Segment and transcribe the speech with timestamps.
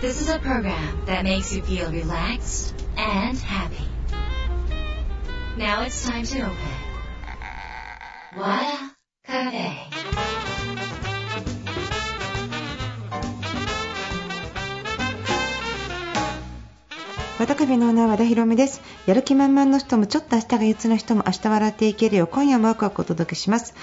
[0.00, 3.84] This is a program that makes you feel relaxed and happy.
[5.58, 6.56] Now it's time to open.
[8.34, 9.76] Wada Cafe.
[17.38, 18.80] 和田カフェのオーナー和田博美です。
[19.04, 23.74] やる気満々の人もちょっと明日が憂鬱な人も明日笑っていけるよう今夜もワクワクお届けします。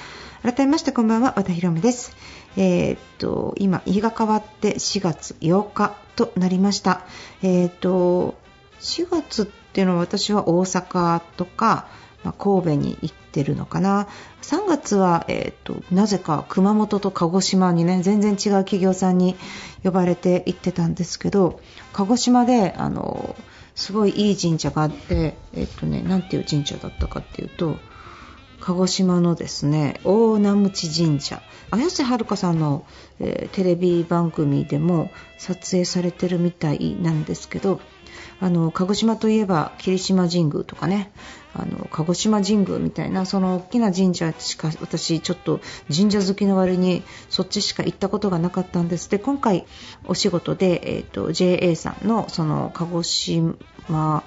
[0.42, 2.18] 改めましてこんばんは和田博美です。
[2.56, 7.02] えーっと今日が変わって4月8日となりました。
[7.42, 8.36] えーと
[8.80, 11.88] 4月っていうのは私は大阪とか、
[12.24, 14.08] まあ神戸に行ってるのかな
[14.42, 19.36] 3月は、えー、となぜか熊本と鹿児島にね全然違う企業さんに
[19.84, 21.60] 呼ばれて行ってたんですけど
[21.94, 23.36] 鹿児島であの
[23.76, 27.78] すごいいい神社があって、えーとね、なんていう神社だったかっていうと
[28.60, 31.42] 鹿児島のですね大名鞭神社。
[31.70, 32.86] 綾瀬はるかさんの、
[33.20, 37.80] えーテレビ番組でも撮影されてるみたいなんですけど
[38.40, 41.12] あの鹿児島といえば霧島神宮とかね
[41.54, 45.60] あの鹿児島神宮みたいなその大きな神社しか私ちょっと
[45.94, 49.10] 神社好きの割にそっちしか行ったことがなかったんです。
[49.10, 49.66] で今回
[50.06, 54.24] お仕事で、えー、と JA さんのその鹿児島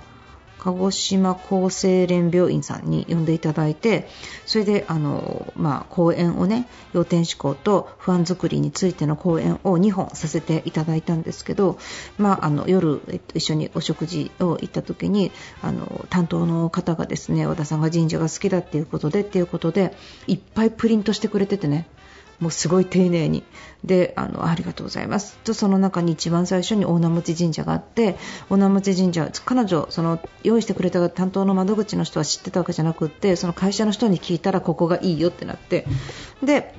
[0.61, 4.09] 鹿児島厚生連病院さんに呼んでいただいて
[4.45, 11.79] それであの、まあ、講演をね要点思考と不安作りについての講演を2本させていただいたんですけど、
[12.19, 19.95] まあ、あの夜、えっと、一緒にお食事を行った時にあの担当の方がですね和田さんが神社が好きだっていうことでっていうことで
[20.27, 21.87] いっぱいプリントしてくれててね
[22.41, 23.45] もうすごい丁寧に。
[23.85, 25.39] であのありがとうございます。
[25.39, 28.17] とその中に一番最初に大名持神社があって
[28.51, 35.87] 大名持神社彼女その用意してくれた担当の窓口の人は知ってたわけじゃなくってその会社の人に聞いたらここがいいよってなって。
[36.43, 36.75] で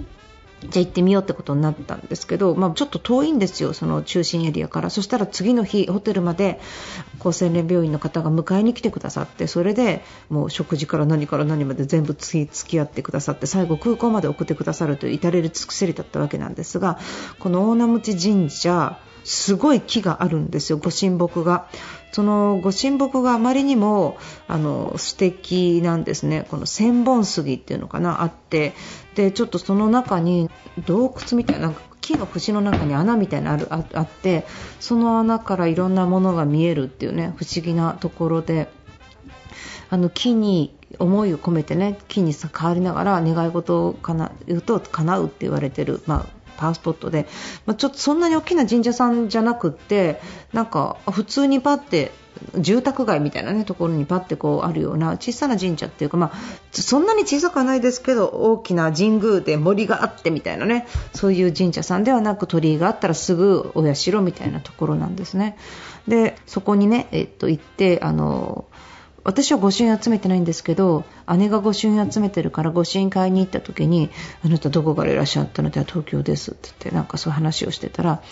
[0.62, 4.90] じゃあ行ってみようってことになったんですけど、まあ、ちょっと遠いんですよ、その中心エリアから。
[4.90, 6.60] そしたら次の日、ホテルまで
[7.20, 17.00] 厚生連病院の方が迎えに来てくださって、それでもう食事から何から何まで全部付き合ってくださって、最後空港まで送ってくださるという至れり尽くせりだったわけなんですが、
[17.40, 21.68] この大名持神社、すごい木があるんですよ、ご神木が。
[22.12, 24.18] そのご神木があまりにも
[24.50, 28.74] あの素敵なんですね、この千本杉っていうのかなあって。
[29.16, 30.50] でちょっとその中に
[30.86, 34.46] 洞窟みたいな木の節の中に穴みたいなのあるああって
[34.80, 38.70] その穴からいろんなものが見えるっていうね不思議なところで。
[39.94, 47.28] あの木に思いを込めてね木に変わりながら願い事をかな言うと叶うって言われてる、まあ、パワースポットで、
[47.66, 50.22] まあ、ちょっとそんなに大きな神社さんじゃなくって
[50.54, 52.12] なんか普通にパって
[52.58, 56.38] 住宅街みたいな、ね、ところにパってこうあるような小さな神社っていうか、まあ、
[56.72, 65.58] そんなに小さくはないですけど大きな神宮で森があってみたいなねそういう神社さんではなく鳥居があったらすぐお社みたいなところなんですね。
[66.08, 68.66] でそこにね、えっと、行ってあの
[69.24, 71.04] 私は御朱印集めてないんですけど
[71.38, 74.10] 姉が御朱印集めてるから御朱印買いに行った時に
[74.44, 78.24] あなたどこからいらっしゃったのでは東京ですって言ってなんかそういう話をしてたら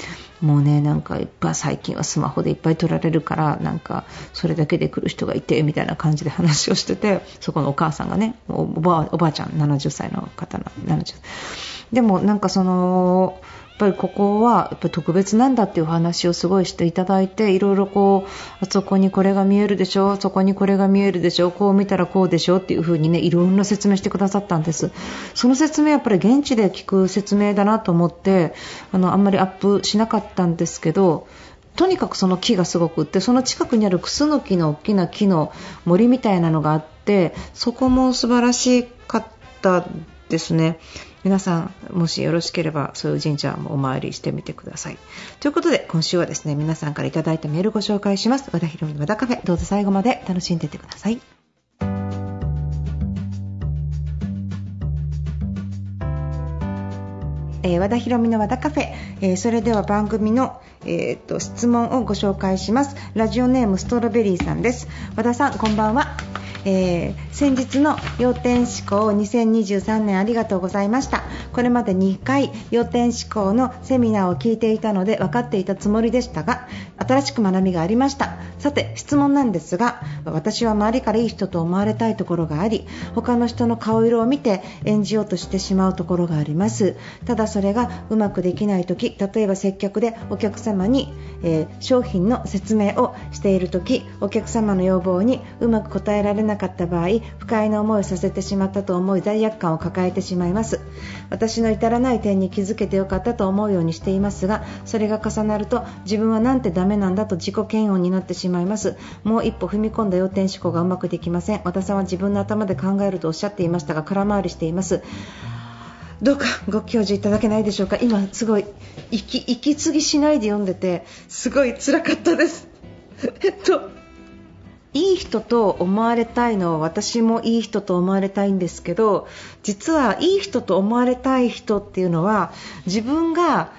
[0.41, 11.15] もうねなんかいっぱい最近はスマホでいっぱい撮られるからなんかそれだけで来る人がいてみたいな感じで話をしててそこのお母さんがねおばあちゃん70歳の方な70
[11.93, 13.41] でもなんかその
[13.79, 18.29] ぱりここはやっぱ特別なんだっていう話をすごいしていただいていろいろこう
[18.63, 24.91] あそこにこれが見えるでしょうそこにこれが見えるでしょうこう見たらこうでしょっていう風にねいろんな説明してくださったんです
[25.33, 28.53] その説明やっぱり現地で聞く説明だなと思って
[28.91, 31.27] あのあんまりアップしなかったんですけど
[31.77, 35.53] とにかくその木がすごくってその近くにあるクスノキの大きな木の
[35.85, 39.25] 森みたいなのがあってそこも素晴らしかっ
[39.61, 39.87] た
[40.27, 40.79] ですね。
[41.23, 44.97] 皆さんもしよろしければそういう神社もお参りしてみてください。
[45.39, 48.49] ということで今週はですね皆さんからいただいたメールご紹介します。
[48.53, 51.19] 和田博美の和田カフェどうぞ最後まで楽しんでいってください。
[57.61, 62.95] えー、和田博美の和田カフェ、えー、それでは番組の、えー、と質問をご紹介します。
[63.13, 64.87] ラジオネームストロベリーさんです。
[65.17, 66.38] 和田さんこんばんは。
[66.65, 71.23] えー、先日の要点思考2023年ありがとうございました。
[71.53, 76.67] これまで2回要点思考のセミナーを聞いていたので分かっていたつもりでしたが
[76.97, 78.37] 新しく学びがありました。
[78.59, 82.85] さて質問なんですが私は周りからいい人と思われたいところがあり
[83.15, 86.95] 他の人の顔色を見て演じようとしてしまうところがあります。
[87.25, 91.13] ただそれがうまくできない時例えば接客でお客様に
[91.43, 97.07] えー、商品の説明をしている時お客様の要望にうまく答えられなかった場合
[97.37, 100.79] 不快な思いをさせてしまったと思い罪悪感を抱えてしまいます。
[101.29, 108.97] 私の至らない点に気づけてよかったと思うようにしていますがそれが重なると自分はなんてダメなんだと自己嫌悪になってしまいます。
[109.23, 111.61] もう一歩踏み込んだ要点思考がうまくできません。
[111.63, 115.03] 和田さんは自分の頭で考えるとおっしゃっていましたが空回りしています。
[116.21, 117.97] どうかご教授いただけないでしょうか？
[118.01, 118.65] 今すごい
[119.11, 122.67] 息息継ぎしないで読んでてすごい辛かったです。
[123.43, 123.89] えっと
[124.93, 129.27] いい人と思われたいのは私もいい人と思われたいんですけど
[129.61, 132.51] 実はいい人と思われたい人っていうのは
[132.87, 133.71] 自分が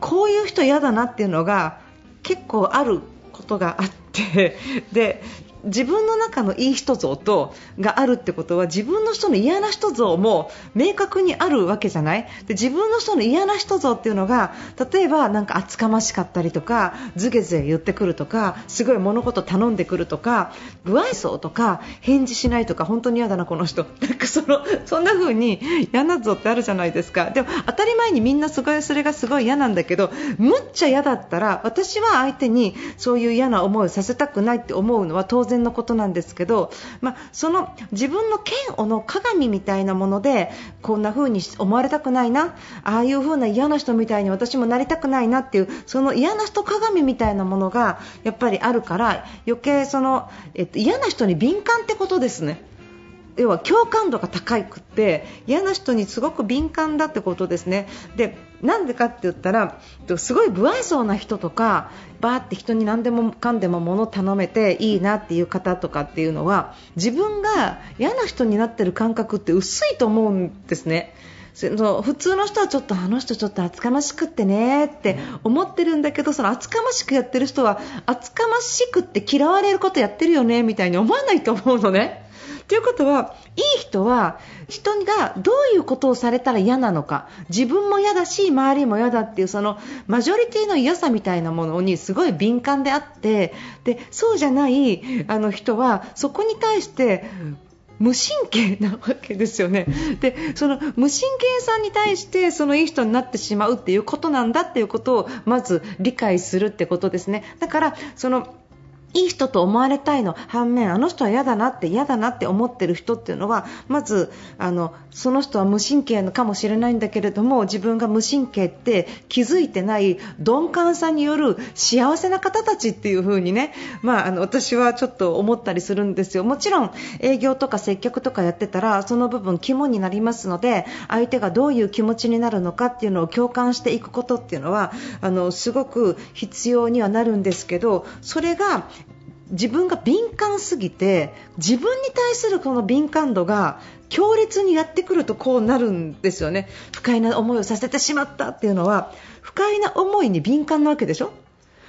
[0.00, 1.78] こういう人嫌だなっていうのが
[2.22, 3.00] 結構ある
[3.32, 4.58] ことがあって
[4.92, 5.22] で
[5.64, 12.26] 自分の中のいい人像とがあるってことは自分の人の嫌な人像も明確にあるわけじゃない。
[12.46, 14.54] で自分の人の嫌な人像っていうのが
[14.92, 20.52] 例えばなんか厚かましかったりとかずけずけ言ってくるとかすごい物事頼んでくるとか
[20.84, 23.84] 不愛想とか返事しないとか本当に嫌だなこの人。
[24.00, 25.60] なんかそのそんな風に
[25.92, 27.30] 嫌な像ってあるじゃないですか。
[27.30, 36.70] でも当たり前にみんなすごいそれがすごい嫌なんだけどむっちゃ嫌だったら私は相手にそういう嫌な思いをさせたくないって思うのは当然然のことなんですけど、
[37.00, 40.50] まあ、その自分の嫌悪の鏡みたいなもので
[40.82, 52.62] こんな風に思われたくないなああいう風な嫌な人みたいに私もなりたくないなっていうその嫌な人鏡みたいなものがやっぱりあるから余計その、えっと、嫌な人に敏感ってことですね。
[53.36, 57.88] 要は共感度が高くって嫌な人にすごく敏感だってことですね。
[58.16, 59.78] でなんでかって言ったら
[60.16, 61.90] すごい不愛想な人とか
[62.20, 71.14] バーって人に何でもかんでも物頼めていいなっていう方とかっていうのは自分が嫌な人になってる感覚って薄いと思うんですね。
[71.52, 82.23] その普通の人はちょっとあの人ちょっと厚かましくってねって思ってるんだけどその厚かましくやってる人は厚かましくって嫌われることやってるよねみたいに思わないと思うのね。
[82.68, 84.38] ということはいい人は
[84.68, 93.52] 人がどういうことをされたら嫌なのか自分も嫌だし周りも嫌だっていうそのマジョリティの嫌さみたいなものにすごい敏感であって
[93.84, 97.24] でそうじゃないあの人はそこに対して
[97.98, 99.86] 無神経なわけですよね。
[100.20, 107.44] で、その無神経さんに対してそのいい人になってしまうっていうことなんだっていうことをまず理解するってことですね。
[107.60, 108.54] だからその
[109.14, 123.72] いい人と思われたいの反面あの人は嫌だなって嫌だなって思ってる人っていうのはまずあのその人は無神経かもしれないんだけれども自分が無神経って気づいてない鈍感さによる幸せな方たちっていう風にね、
[124.02, 126.44] まあ、あの私はちょっと思ったりするんですよ。
[126.44, 126.90] もちろん
[127.20, 138.88] 営業とか接客とかやってたらその部分肝になりますので相手がどういう気持ちになるのかっていうのを共感していくことっていうのはあのすごく必要にはなるんですけどそれが
[139.54, 146.68] 自分が敏感すぎて自分に対するこの敏感度が強烈にやってくるとこうなるんですよね。
[146.92, 151.32] 不快な思いをさせてしまったっていうのは不快な思いに敏感なわけでしょ？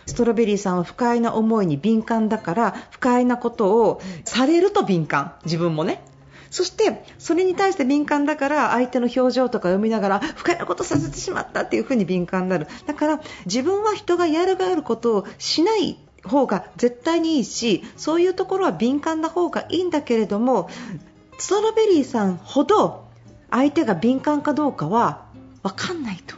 [0.06, 5.34] ストロベリーさんは不快な思いに敏感だから不快なことをされると敏感。
[5.44, 6.04] 自分もね。
[6.52, 12.68] そしてそれに対して敏感だから相手の表情とか読みながら不快なことさせてしまったっていう風に敏感になる。
[12.86, 20.70] だから自分は人がやるがあることをしない方が絶対にいいしそういうところは敏感な方がいいんだけれども
[21.38, 23.06] ストロベリーさんほど
[23.50, 25.26] 相手が敏感かどうかは
[25.64, 26.36] 分かんないと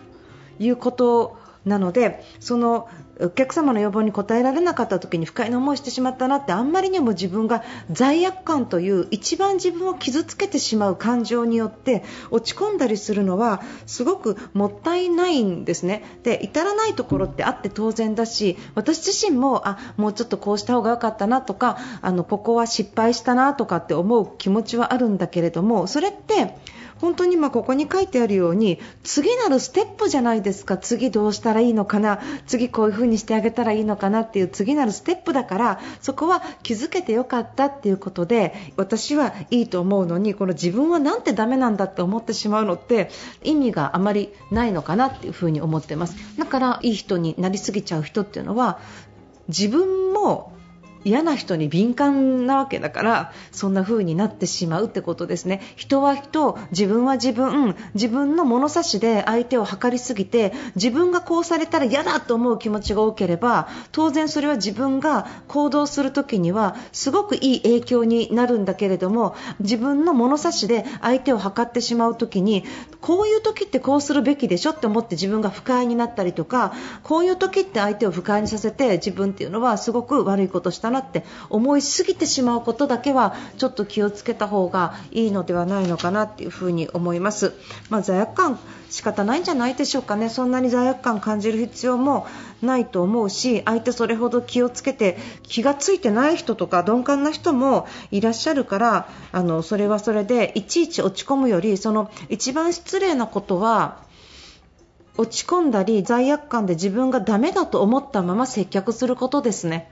[0.60, 1.37] いうこと
[1.68, 2.88] なのでその
[3.20, 16.04] お客様の要望に応えられなかった時に不快な思いしてしまったなってあんまりにも自分が罪悪感という一番自分を傷つけてしまう感情によって落ち込んだりするのはすごくもったいないんですね。
[16.24, 26.56] で至らないところってあって当然だし私自身もあもうちょっとこうした方が良かったなとかあのここは失敗したなとかって思う気持ちはあるんだけれどもそれって
[27.00, 30.78] 本当にまここに書いてあるように次なるステップじゃないですか。
[30.78, 32.20] 次どうしたらいいのかな。
[32.46, 43.10] 次こういう風にしてあげたらいいのかなっていう次なるステップだからそこは気づけてよかったっていうことで私はいいと思うのにこの自分はなんてダメなんだって思ってしまうのって
[43.44, 46.16] 意味があまりないのかなっていう風に思ってます。
[46.38, 48.80] だからいい人になりすぎちゃう人っていうのは
[49.48, 50.57] 自分も
[51.04, 55.62] 嫌な人に敏感なわけだからそんな風になってしまうってことですね。
[55.76, 72.64] 人は人自分は自分自分の物差しで相手を測りすぎて自分がこうされたら嫌だと思う気持ちが多ければ当然それは自分が行動する時にはすごくいい影響になるんだけれども自分の物差しで相手を測ってしまう時に
[73.02, 76.74] こういう時ってこうするべきでしょって思って自分が不快になったりとか
[77.04, 87.54] こういう時って相手を不快にさせて自分っていうのはすごく悪いことしたなって思いすぎてしまうことだけはちょっと気をつけた方がいいのではないのかなっていうふに思います。
[87.90, 92.26] まあ、罪悪感仕方ないんじゃないでしょうかねそんなに罪悪感感じる必要も
[92.62, 104.06] ないと思うし相手それほど気をつけて気がついてない人とか鈍感な人もいらっしゃるからあのそれはそれでいちいち落ち込むよりその一番失礼なことは
[105.18, 109.92] 落ち込んだり罪悪感で自分がダメだと思ったまま接客することですね。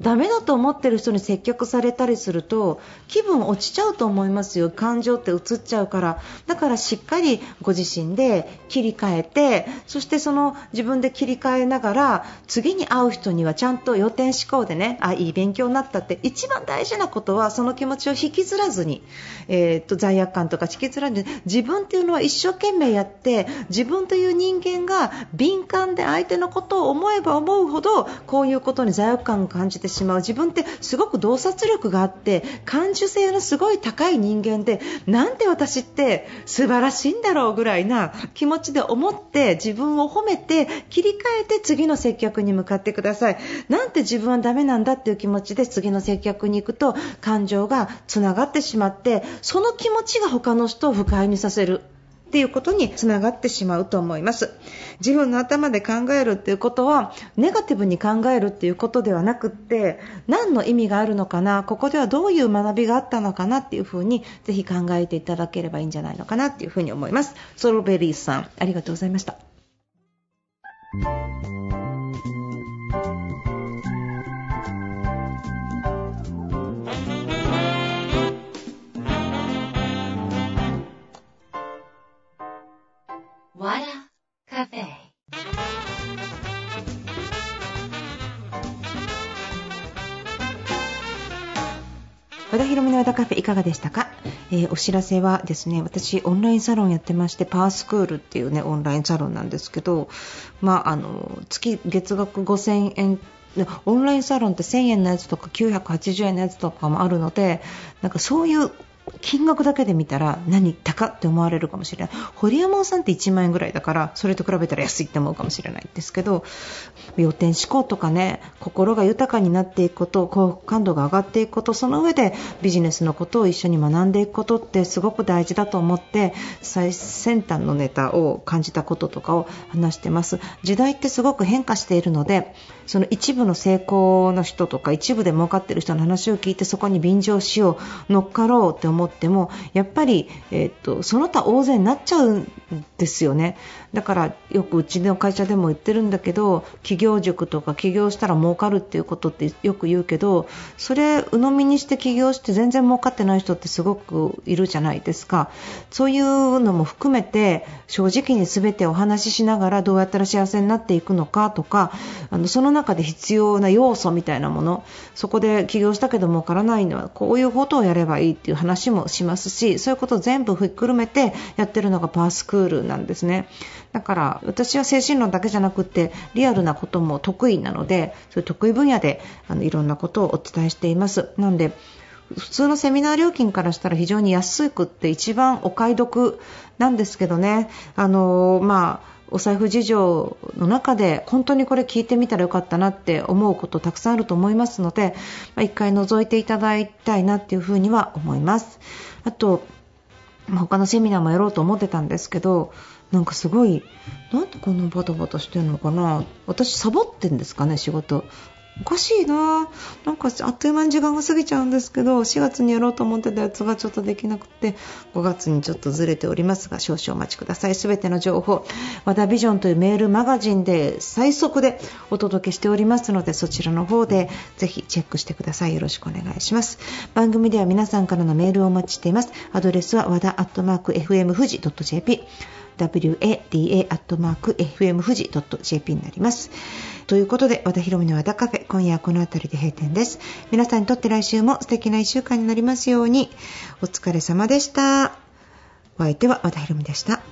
[0.00, 6.20] ダメだと思ってる人に接客されたりすると気分落ちちゃうと思いますよ、感情って移っちゃうから。
[6.46, 19.02] だからしっかりご自身で切り替えてそしてその自分で切り替えながら次に会う人にはちゃんと予定思考でねあいい勉強になったって一番大事なことはその気持ちを引きずらずに、
[19.48, 30.16] えー、っと罪悪感とか引きずらずに自分っていうのは一生懸命やって自分という人間が敏感で相手のことを思えば思うほどこういうことに罪悪感を感じてしまう。
[30.18, 43.38] 自分ってすごく洞察力があって感受性のすごい高い人間でなんて私って素晴らしいんだろうぐらいな気持ちで思って自分を褒めて切り替えて次の接客に向かってください。
[43.68, 51.82] なんて自分はダメなんだっていう気持ちで次の接客に行くと感情がつながってしまってその気持ちが他の人を不快にさせる。
[52.34, 54.50] っていうことにつながってしまうと思います。
[54.98, 67.36] 自分の頭で考えるっていうことはネガティブに考えるっていうことではなくって何の意味があるのかなここではどういう学びがあったのかなっていうふうにぜひ考えていただければいいんじゃないのかなっていうふうに思います。
[67.54, 69.36] ソロベリーさんありがとうございました。
[93.04, 94.08] 和田博美の和田カフェいかがでしたか、
[94.50, 100.08] えー、お知らせはですね私オンラインサロンやってましてパースクールっていうねオンラインサロンなんですけど、
[100.60, 103.20] まあ、あの月月額5000円
[103.84, 107.62] オンラインサロンって1000円のやつとか980円のやつとかもあるので
[108.02, 108.72] なんかそういう
[109.20, 112.14] 金額だけで見たら何高って思われるかもしれない。
[112.34, 116.44] 堀山さんって1万円ぐらいだからそれと比べたら安いって思うかもしれないですけど
[117.16, 130.40] 要点思考とかね心が豊かになっていくこと幸福感度が上がっていくことその上でビジネスのことを一緒に学んでいくことってすごく大事だと思って最先端のネタを感じたこととかを話してます。
[130.62, 132.54] 時代ってすごく変化しているので
[132.86, 142.52] その一部の成功の人とか一部で儲かってる人の話を聞いてそこに便乗しよう乗っかろうって思ってもやっぱり、えー、っとその他大勢になっちゃうん
[142.96, 143.56] ですよね。
[143.92, 155.50] だからよくうちの会社でも言ってるんだけど企業塾とか起業したら儲かるっていうことってよく言うけどそれ鵜呑みにして起業して全然儲かってない人ってすごくいるじゃないですか。
[155.90, 161.92] そういうのも含めて正直に全てお話ししながらどうやったら幸せになっていくのかとか
[162.30, 164.84] あのその中で必要な要素みたいなもの
[165.14, 173.48] そこで起業したけど儲からないのはこういうことをやればいいっていう話もしますしそういうことを全部ひっくるめてやってるのがパースクールなんですね。
[173.92, 181.30] だから私は精神論だけじゃなくてリアルなことも得意なのでそういう得意分野であのいろんなことをお伝えしています。
[181.36, 181.72] なので
[182.36, 186.40] 普通のセミナー料金からしたら非常に安くって一番お買い得
[186.78, 187.68] なんですけどね。
[187.96, 195.14] あのまあお財布事情の中で本当にこれ聞いてみたらよかったなって思うことたくさんあると思いますので、
[195.54, 198.78] まあ、一回覗いていただきたいなっていうふうには思います。
[199.24, 199.66] あと、
[200.48, 202.72] まあ、他のセミナーもやろうと思ってたんですけど
[203.12, 203.82] なんかすごい
[204.32, 208.24] なんでこんなバタバタしてるのかな私サボってんですかね仕事
[208.80, 209.68] おかしいな。
[210.04, 214.74] なんかあっという間に時間が過ぎちゃうんですけど4月にやろうと思ってたやつがちょっとできなくて
[215.14, 217.74] 5月にちょっとずれておりますが少々お待ちください。
[217.74, 218.66] すべての情報
[219.04, 221.78] 和田ビジョンというメールマガジンで最速で
[222.10, 225.74] お届けしておりますのでそちらの方でぜひチェックしてください。
[225.74, 226.78] よろしくお願いします。
[227.14, 229.32] 番組では皆さんからのメールをお待ちしています。
[229.52, 232.24] アドレスは和田アットマーク FM 富士 .jp
[232.78, 234.22] wada.fm
[235.02, 235.30] 富士
[235.62, 236.50] .jp になります。
[237.06, 240.18] ということで和田ひろみの和田カフェ今夜はこの辺りで閉店です。
[240.50, 243.30] 皆さんにとって来週も素敵な1週間になりますように。
[243.82, 245.16] お疲れ様でした。
[245.98, 247.23] お相手は和田ひろみでした。